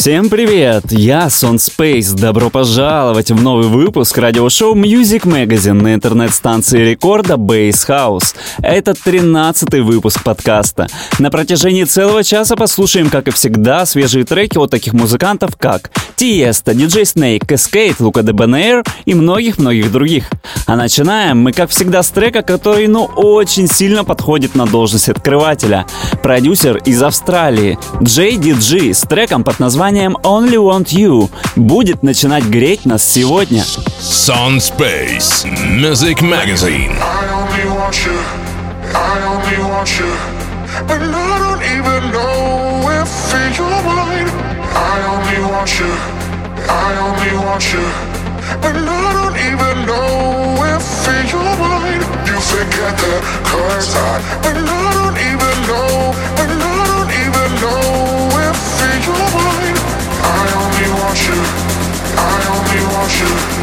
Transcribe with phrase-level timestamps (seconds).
[0.00, 0.84] Всем привет!
[0.92, 2.14] Я Сон Space.
[2.14, 8.34] Добро пожаловать в новый выпуск радиошоу Music Magazine на интернет-станции рекорда Base House.
[8.62, 10.86] Это 13-й выпуск подкаста.
[11.18, 16.72] На протяжении целого часа послушаем, как и всегда, свежие треки от таких музыкантов, как Тиеста,
[16.72, 20.30] DJ Snake, Cascade, Лука Debonair и многих-многих других.
[20.64, 25.84] А начинаем мы, как всегда, с трека, который, ну, очень сильно подходит на должность открывателя.
[26.22, 32.86] Продюсер из Австралии JDG с треком под названием названием Only Want You будет начинать греть
[32.86, 33.64] нас сегодня.
[34.00, 35.44] Sun Space
[35.76, 36.92] Music Magazine.
[37.00, 38.16] I only want you,
[38.94, 40.10] I only want you,
[40.88, 44.30] and I don't even know if you're mine.
[44.74, 45.90] I only want you,
[46.68, 47.84] I only want you,
[48.62, 52.02] and I don't even know if you're mine.
[52.26, 56.14] You forget the cards I, and I don't even know,
[63.18, 63.60] you.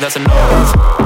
[0.00, 0.97] That's a no.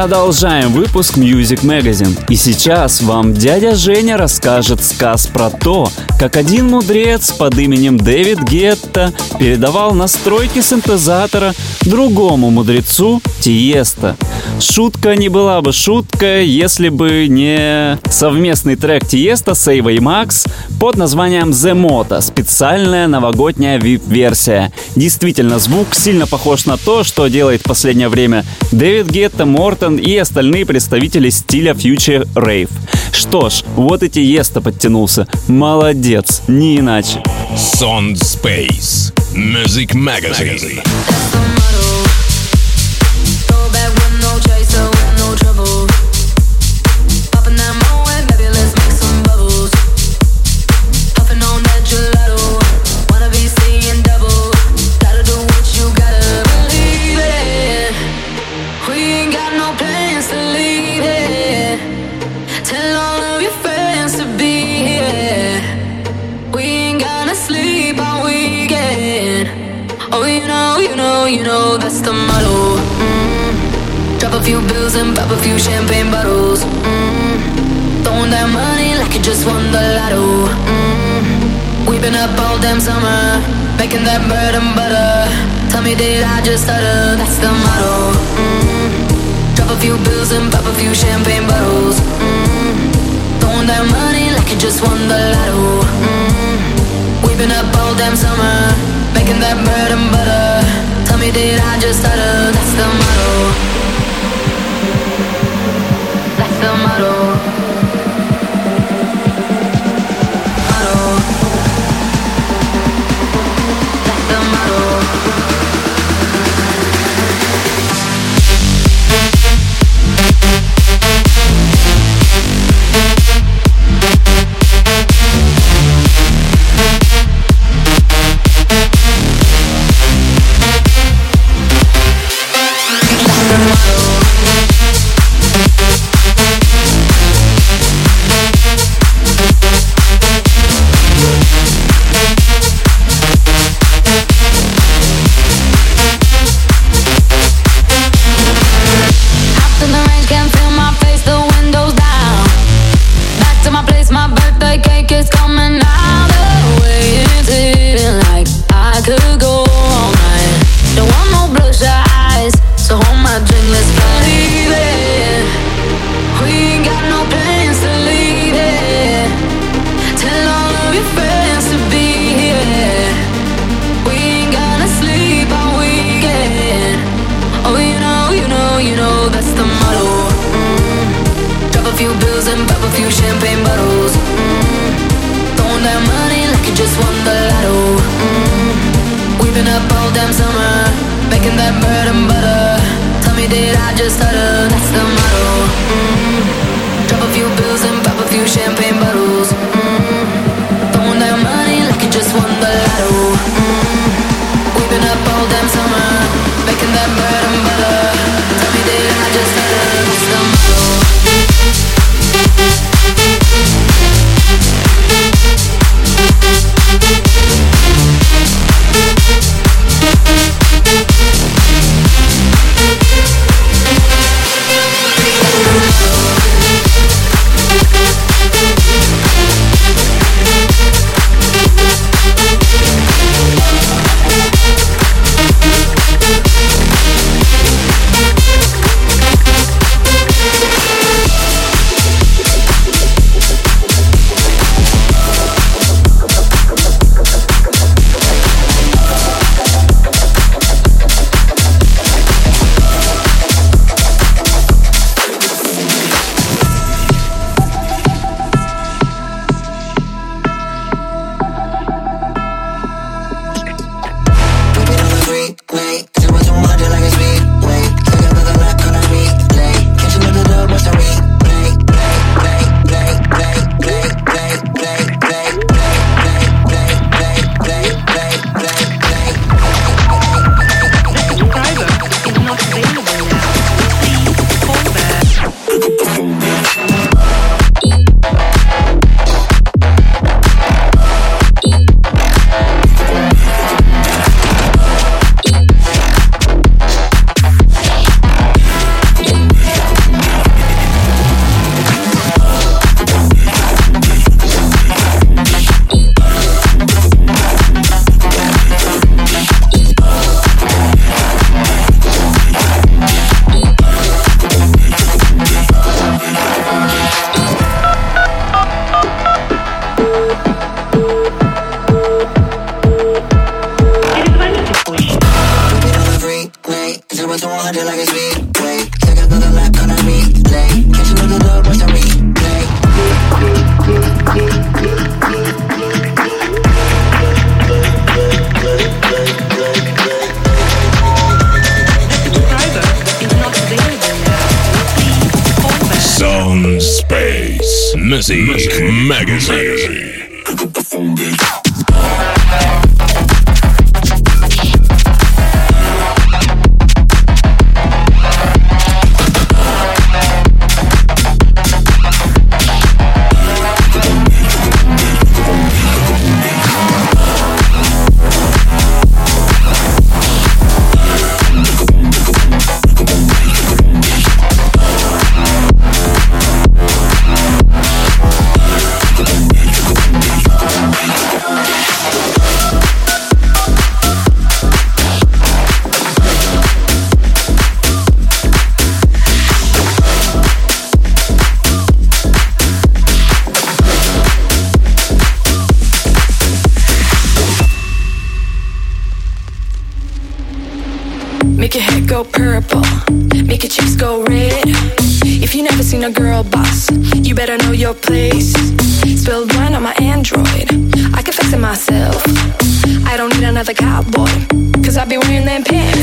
[0.00, 2.16] Продолжаем выпуск Music Magazine.
[2.28, 5.90] И сейчас вам дядя Женя расскажет сказ про то,
[6.20, 14.16] как один мудрец под именем Дэвид Гетта передавал настройки синтезатора другому мудрецу Тиеста.
[14.60, 20.46] Шутка не была бы шуткой, если бы не совместный трек Тиеста с Эйвой Макс
[20.78, 24.72] под названием The Moto, специальная новогодняя VIP-версия.
[24.94, 30.16] Действительно, звук сильно похож на то, что делает в последнее время Дэвид Гетта, Мортон и
[30.16, 32.70] остальные представители стиля Future Rave.
[33.12, 35.26] Что ж, вот и Тиеста подтянулся.
[35.48, 37.22] Молодец, не иначе.
[37.54, 40.82] Sound Space Music Magazine.
[74.48, 76.64] Few bills and pop a few champagne bottles.
[76.64, 77.36] Mm.
[78.00, 80.48] Throwing that money like you just won the lotto.
[80.64, 81.84] Mm.
[81.84, 83.44] We've been up all damn summer,
[83.76, 85.28] making that bread and butter.
[85.68, 87.20] Tell me, did I just stutter?
[87.20, 88.16] That's the motto.
[88.40, 89.52] Mm.
[89.52, 92.00] Drop a few bills and pop a few champagne bottles.
[92.24, 92.88] Mm.
[93.44, 95.84] Throwing that money like you just won the lotto.
[96.08, 96.56] Mm.
[97.20, 98.56] We've been up all damn summer,
[99.12, 100.87] making that bread and butter.
[101.18, 102.52] Me, I just stutter?
[102.52, 103.50] That's the motto
[106.38, 107.37] That's the model
[154.38, 157.24] birthday cake is coming out the way.
[157.38, 159.57] It's eating like I could go
[193.22, 194.68] Tell me, did I just stutter?
[194.72, 195.46] That's the motto.
[195.94, 196.42] Mm.
[197.06, 199.52] Drop a few bills and pop a few champagne bottles.
[199.52, 200.26] Mm.
[200.92, 202.74] Throwing that money like you just won the
[203.06, 203.38] mm.
[205.12, 206.08] up all summer,
[206.66, 207.37] making that bread.
[413.68, 414.82] another cowboy.
[414.82, 415.97] Cause I be wearing them pants.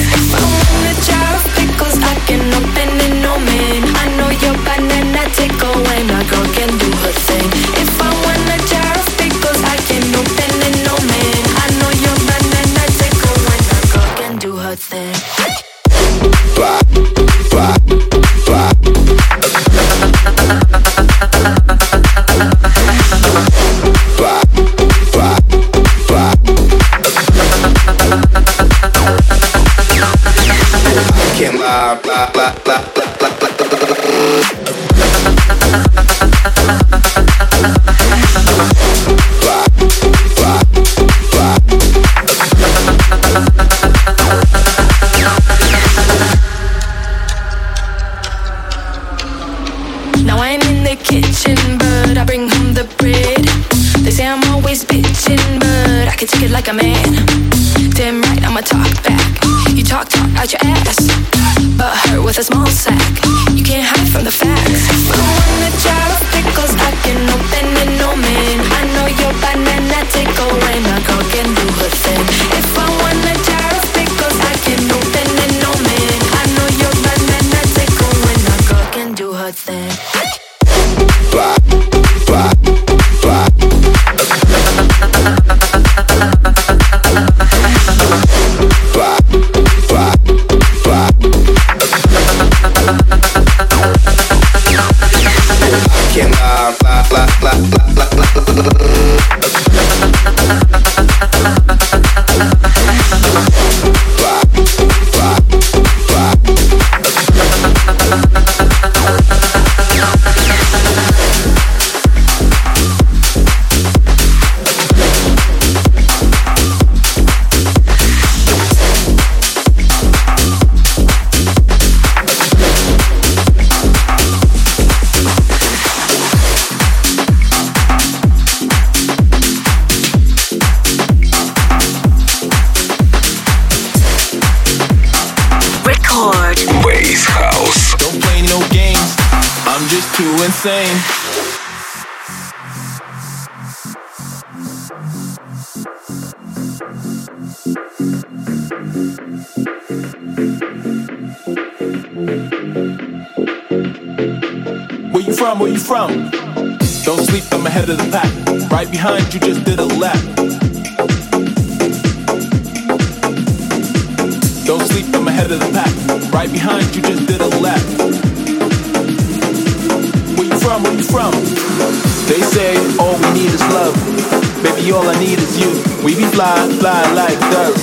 [176.35, 177.79] fly, fly like dirt.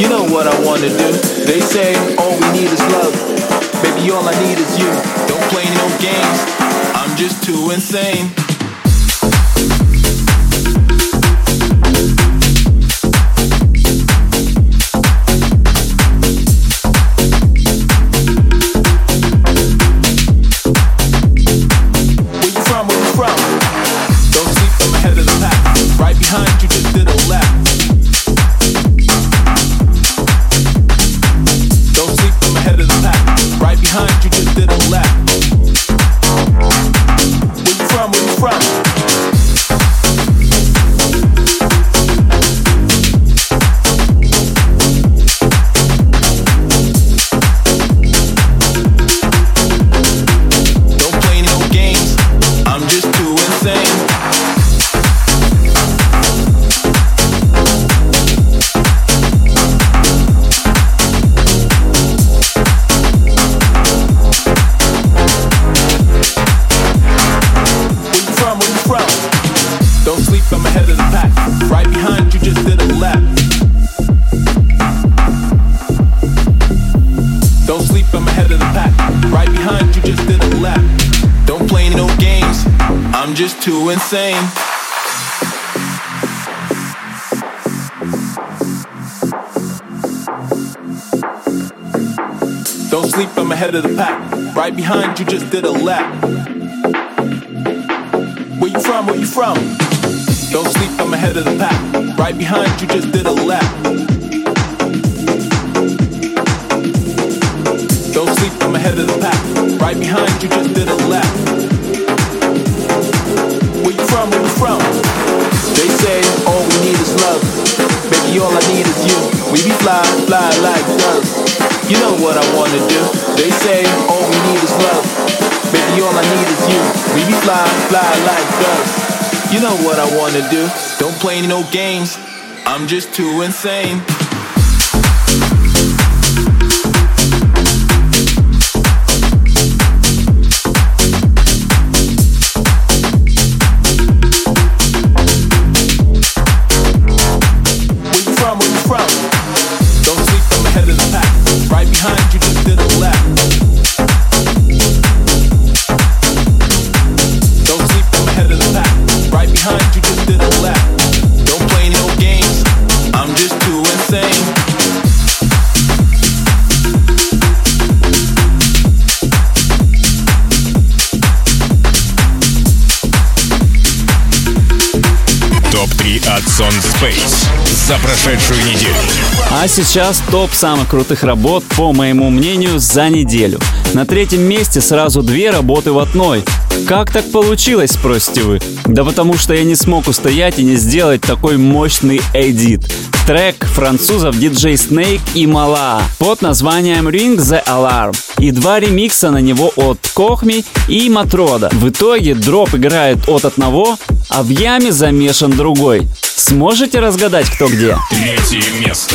[0.00, 1.10] You know what I wanna do.
[1.44, 3.12] They say all we need is love.
[3.84, 4.88] Baby, all I need is you.
[5.28, 6.38] Don't play no games.
[6.96, 8.51] I'm just too insane.
[131.32, 132.18] Play no games.
[132.66, 134.21] I'm just too insane.
[177.92, 178.94] За прошедшую неделю.
[179.50, 183.58] А сейчас топ самых крутых работ, по моему мнению, за неделю.
[183.92, 186.42] На третьем месте сразу две работы в одной.
[186.88, 188.60] Как так получилось, спросите вы?
[188.86, 192.90] Да потому что я не смог устоять и не сделать такой мощный эдит.
[193.26, 199.38] Трек французов DJ Snake и Мала под названием Ring the Alarm и два ремикса на
[199.38, 201.68] него от Кохми и Матрода.
[201.72, 203.98] В итоге дроп играет от одного,
[204.30, 206.08] а в яме замешан другой.
[206.42, 207.96] Сможете разгадать, кто где?
[208.10, 209.14] Третье место.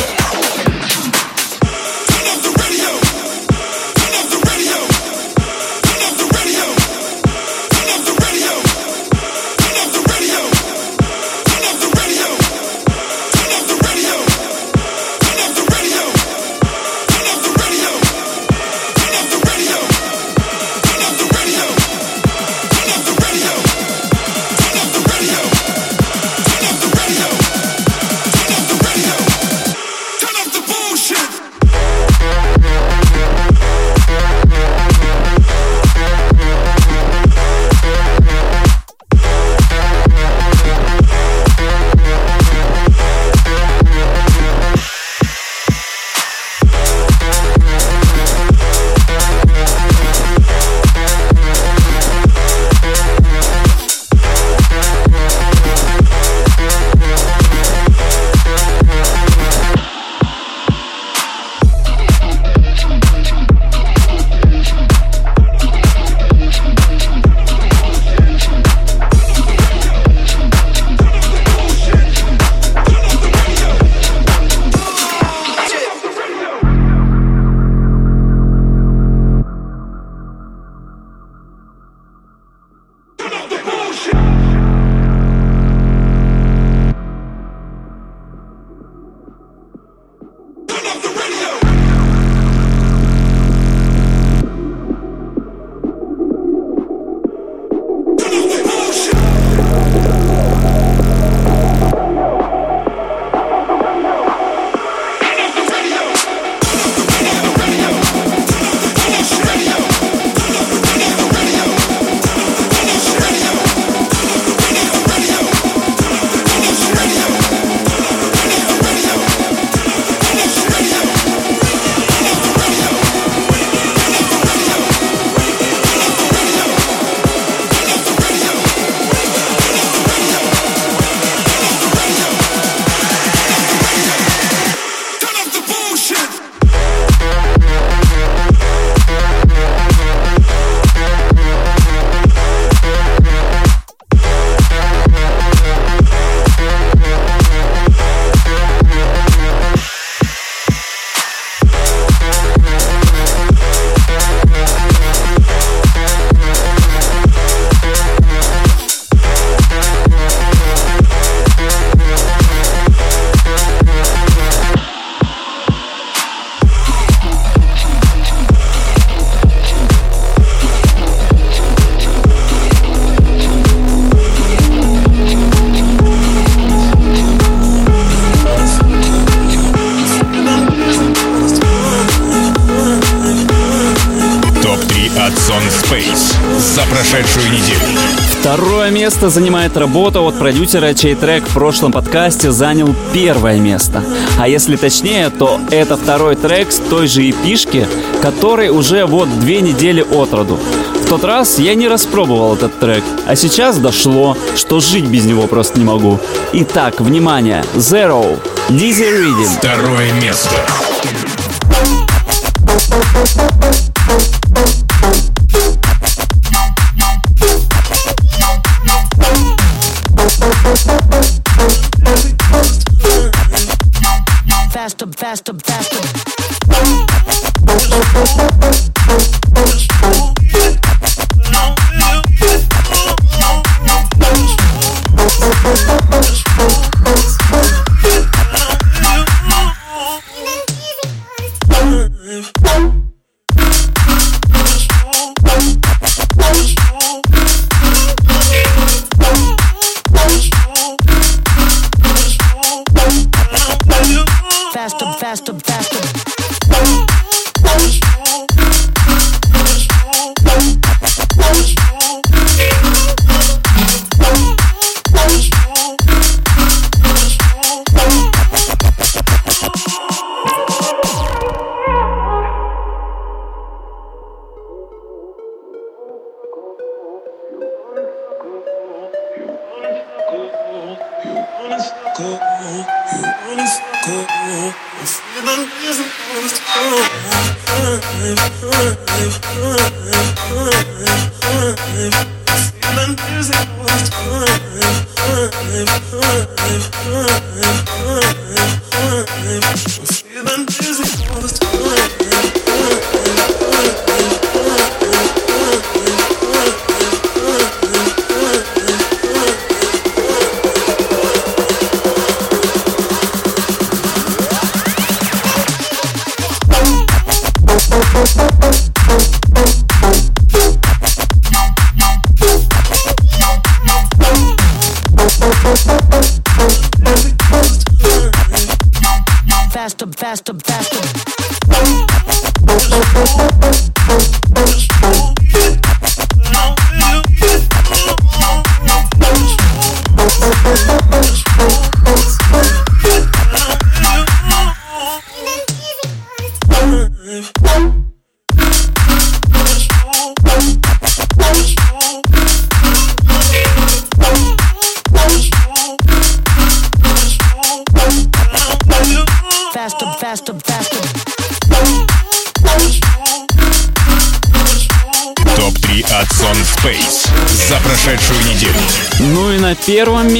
[189.18, 194.04] Место занимает работа от продюсера, чей трек в прошлом подкасте занял первое место.
[194.38, 197.88] А если точнее, то это второй трек с той же эпишки,
[198.22, 200.60] который уже вот две недели от роду.
[201.02, 205.48] В тот раз я не распробовал этот трек, а сейчас дошло, что жить без него
[205.48, 206.20] просто не могу.
[206.52, 209.58] Итак, внимание, Zero, Dizzy Reading.
[209.58, 210.54] Второе место.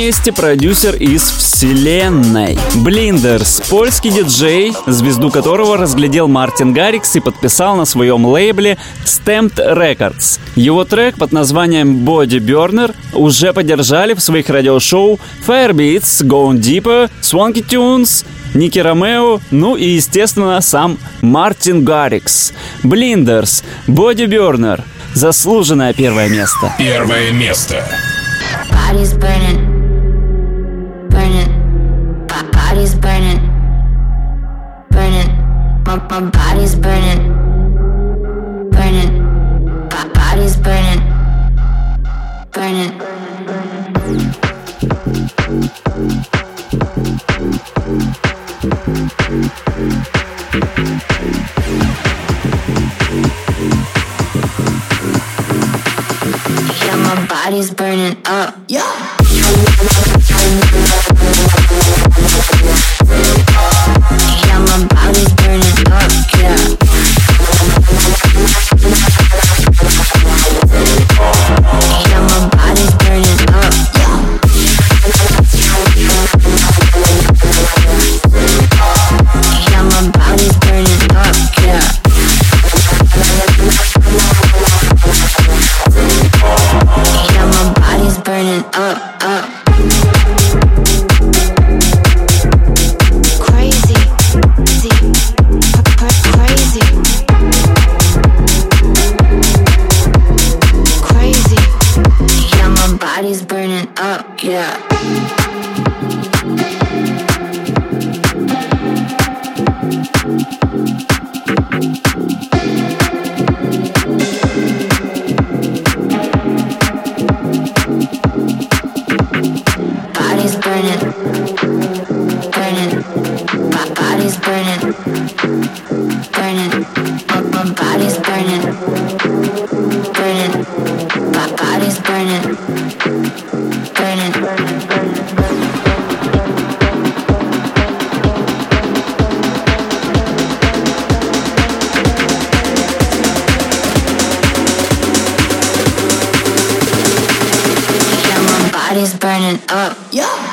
[0.09, 2.59] Месте продюсер из вселенной.
[2.77, 10.41] Блиндерс, польский диджей, звезду которого разглядел Мартин Гаррикс и подписал на своем лейбле Stamped Records.
[10.57, 17.63] Его трек под названием Body Burner уже поддержали в своих радиошоу Firebeats, Going Deeper, Swanky
[17.63, 22.55] Tunes, Ники Ромео, ну и, естественно, сам Мартин Гаррикс.
[22.83, 24.81] Блиндерс, Body Burner.
[25.13, 26.73] Заслуженное первое место.
[26.79, 27.85] Первое место.
[28.71, 29.68] Burning, burning,
[35.89, 37.33] My, my body's burning,
[38.71, 41.01] burning, Bo- bodies burning,
[42.53, 42.93] burning.
[56.85, 58.55] Yeah, my body's burning up.
[58.69, 59.17] Yeah,
[64.65, 66.11] my body's burning up.
[66.39, 66.88] Yeah.
[104.49, 104.98] Yeah.
[124.29, 124.93] body's burning,
[126.33, 126.71] burning.
[127.29, 128.63] My, my body's burning,
[130.13, 130.53] burning.
[131.33, 132.43] My body's burning,
[133.95, 134.33] burning.
[148.25, 149.97] Yeah, my body's burning up.
[150.13, 150.48] Yeah.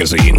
[0.00, 0.29] Magazine.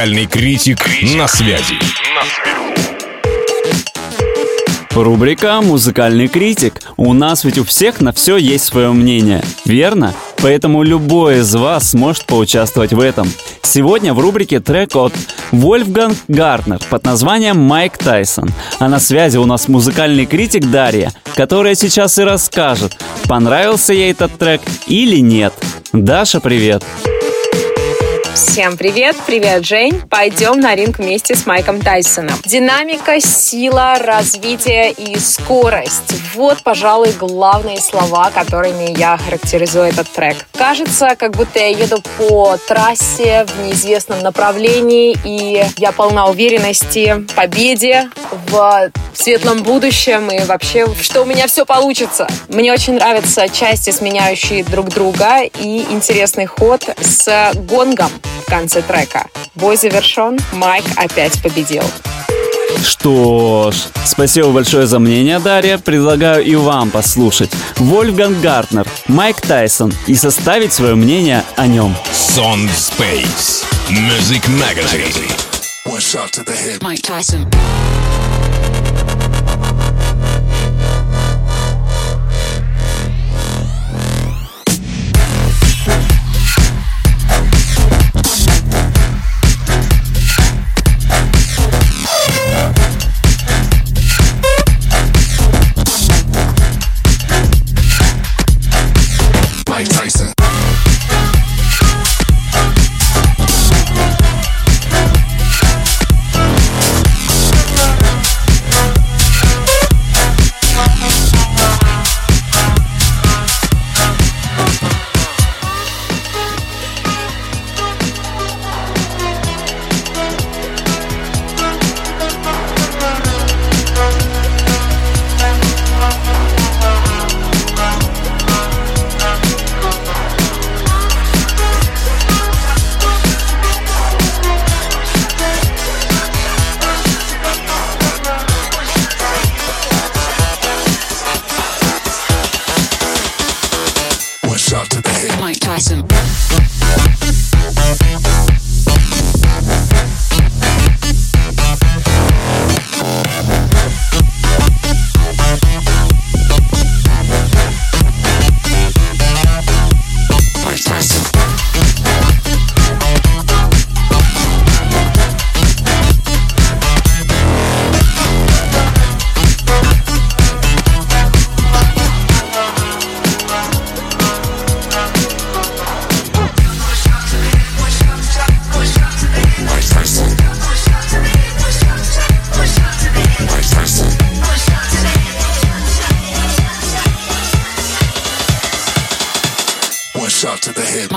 [0.00, 0.78] Музыкальный критик
[1.14, 1.74] на связи.
[4.94, 6.80] Рубрика «Музыкальный критик».
[6.96, 10.14] У нас ведь у всех на все есть свое мнение, верно?
[10.38, 13.30] Поэтому любой из вас сможет поучаствовать в этом.
[13.60, 15.12] Сегодня в рубрике трек от
[15.52, 18.48] Вольфганг Гартнер под названием «Майк Тайсон».
[18.78, 22.96] А на связи у нас музыкальный критик Дарья, которая сейчас и расскажет,
[23.28, 25.52] понравился ей этот трек или нет.
[25.92, 26.82] Даша, привет!
[27.02, 27.19] Привет!
[28.34, 29.16] Всем привет!
[29.26, 30.02] Привет, Жень!
[30.08, 32.36] Пойдем на ринг вместе с Майком Тайсоном.
[32.44, 36.14] Динамика, сила, развитие и скорость.
[36.34, 40.36] Вот, пожалуй, главные слова, которыми я характеризую этот трек.
[40.56, 47.34] Кажется, как будто я еду по трассе в неизвестном направлении, и я полна уверенности в
[47.34, 48.10] победе,
[48.48, 52.28] в светлом будущем и вообще, что у меня все получится.
[52.48, 58.10] Мне очень нравятся части, сменяющие друг друга, и интересный ход с гонгом
[58.42, 59.26] в конце трека.
[59.54, 61.84] Бой завершен, Майк опять победил.
[62.84, 65.78] Что ж, спасибо большое за мнение, Дарья.
[65.78, 71.94] Предлагаю и вам послушать Вольфганг Гартнер, Майк Тайсон и составить свое мнение о нем.
[72.12, 75.50] Sound Space Music Magazine.
[75.86, 76.80] One shot to the head.
[76.82, 77.48] Mike Tyson.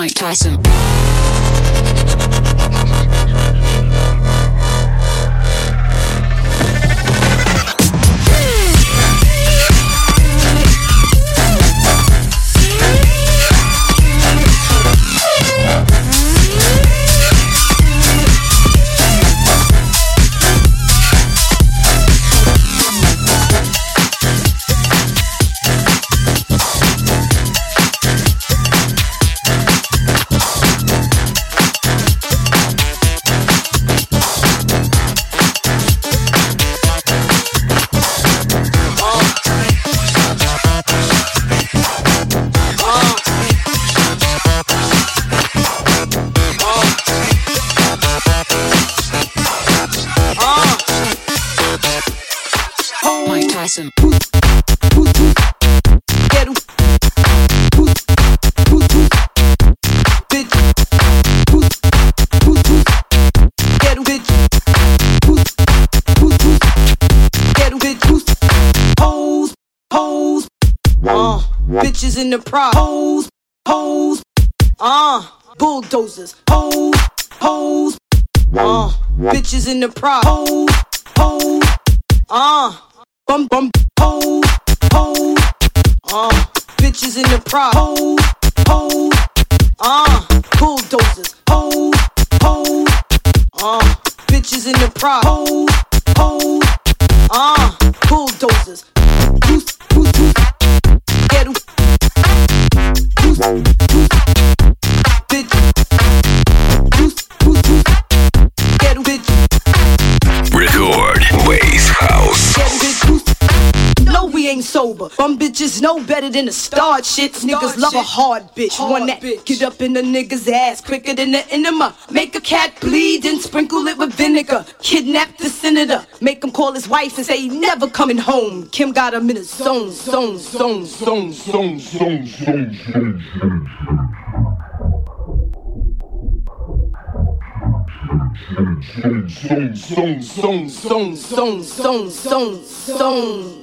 [0.04, 0.83] Mike Tyson.
[72.34, 72.74] The pride.
[72.74, 73.30] Hoes,
[73.68, 74.24] hoes,
[74.80, 75.28] uh,
[75.60, 76.36] bulldozers.
[76.50, 76.96] Hoes,
[77.34, 77.98] hoes,
[78.58, 80.24] uh, bitches in the pride.
[80.26, 80.70] Hoes,
[81.16, 81.64] hoes,
[82.32, 82.76] uh,
[83.28, 83.70] bum bum.
[84.00, 84.44] Hoes,
[84.92, 85.38] hoes,
[86.12, 86.32] uh,
[86.82, 87.74] bitches in the pride.
[87.76, 88.20] Hoes,
[88.68, 89.14] hoes,
[89.80, 90.26] uh,
[90.58, 91.36] bulldozers.
[91.48, 91.94] Hoes,
[92.42, 92.88] hoes,
[93.62, 93.96] uh,
[94.32, 95.24] bitches in the pride.
[95.24, 95.70] Hoes,
[96.18, 96.64] hoes,
[97.30, 97.76] uh,
[98.10, 98.86] bulldozers.
[114.94, 115.16] Sober.
[115.18, 117.34] Bum bitches know better than to start shit.
[117.34, 118.80] Niggas love a hard bitch.
[118.80, 121.96] One that get up in the nigga's ass quicker than the enema.
[122.12, 124.66] Make a cat bleed and sprinkle it with vinegar.
[124.80, 126.06] Kidnap the senator.
[126.22, 128.70] Make him call his wife and say he never coming home.
[128.70, 133.24] Kim got him in a zone, zone, zone, zone, zone, zone, zone, zone.
[138.94, 143.63] Zone, zone, zone, zone, zone, zone, zone, zone.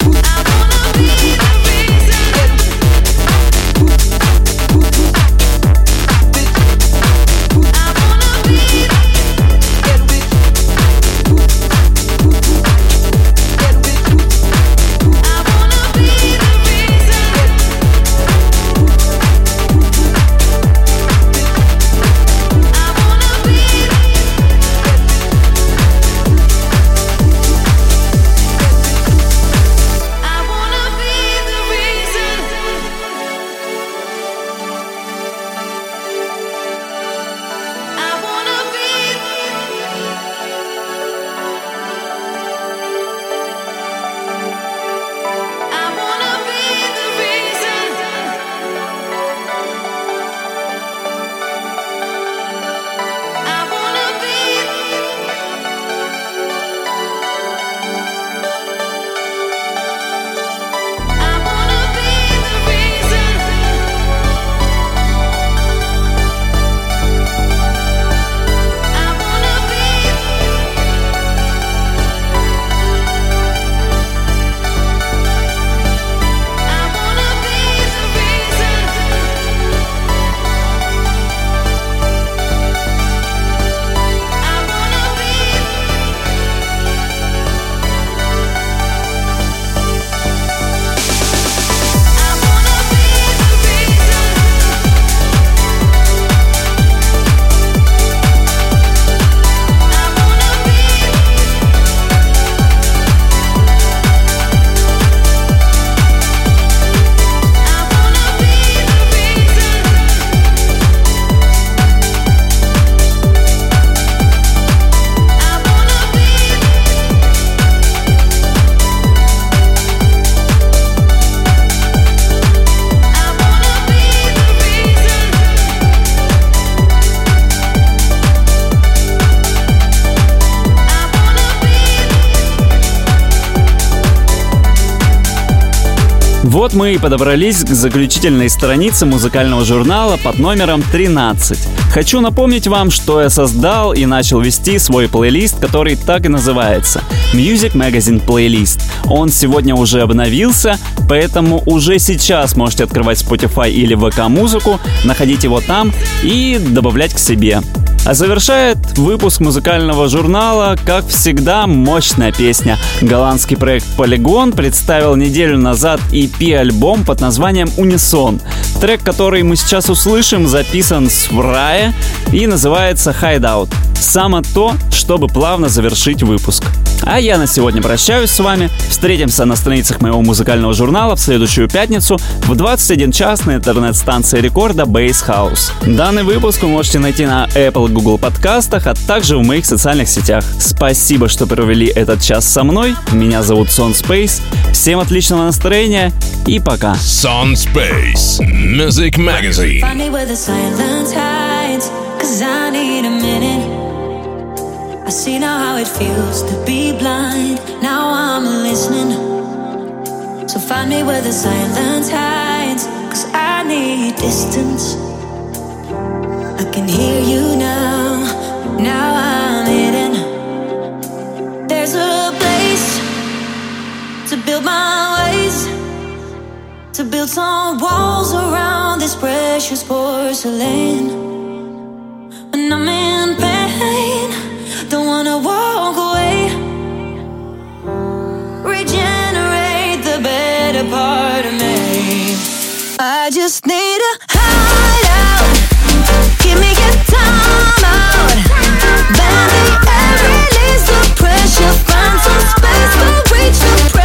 [0.00, 1.65] I wanna be
[136.76, 141.58] мы и подобрались к заключительной странице музыкального журнала под номером 13.
[141.90, 147.02] Хочу напомнить вам, что я создал и начал вести свой плейлист, который так и называется
[147.32, 148.82] Music Magazine Playlist.
[149.06, 150.76] Он сегодня уже обновился,
[151.08, 157.18] поэтому уже сейчас можете открывать Spotify или VK музыку, находить его там и добавлять к
[157.18, 157.62] себе.
[158.06, 162.78] А завершает выпуск музыкального журнала, как всегда, мощная песня.
[163.02, 168.40] Голландский проект Polygon представил неделю назад EP-альбом под названием «Унисон».
[168.80, 171.92] Трек, который мы сейчас услышим, записан с Врая
[172.32, 173.74] и называется «Hideout».
[173.98, 176.62] Само то, чтобы плавно завершить выпуск.
[177.06, 178.68] А я на сегодня прощаюсь с вами.
[178.90, 184.82] Встретимся на страницах моего музыкального журнала в следующую пятницу в 21 час на интернет-станции рекорда
[184.82, 185.70] Base House.
[185.86, 190.44] Данный выпуск вы можете найти на Apple Google подкастах, а также в моих социальных сетях.
[190.58, 192.96] Спасибо, что провели этот час со мной.
[193.12, 194.42] Меня зовут Сон Space.
[194.72, 196.12] Всем отличного настроения
[196.44, 196.94] и пока.
[196.94, 199.80] Sun Space Music Magazine.
[199.80, 201.88] Find me where the silence hides,
[202.18, 203.75] cause I need a minute.
[205.06, 207.60] I see now how it feels to be blind.
[207.80, 209.12] Now I'm listening.
[210.48, 214.96] So find me where the silence hides, cause I need distance.
[216.60, 218.76] I can hear you now.
[218.80, 220.12] Now I'm hidden.
[221.68, 222.98] There's a place
[224.30, 225.68] to build my ways.
[226.94, 231.10] To build some walls around this precious porcelain.
[232.50, 234.45] When I'm in pain,
[234.88, 236.48] don't wanna walk away.
[238.62, 242.36] Regenerate the better part of me.
[243.00, 245.50] I just need a hideout.
[246.40, 246.92] Give me a
[247.82, 248.30] out.
[249.18, 249.32] The
[249.90, 251.74] air, release the pressure.
[251.90, 252.94] Find some space,
[253.32, 253.95] reach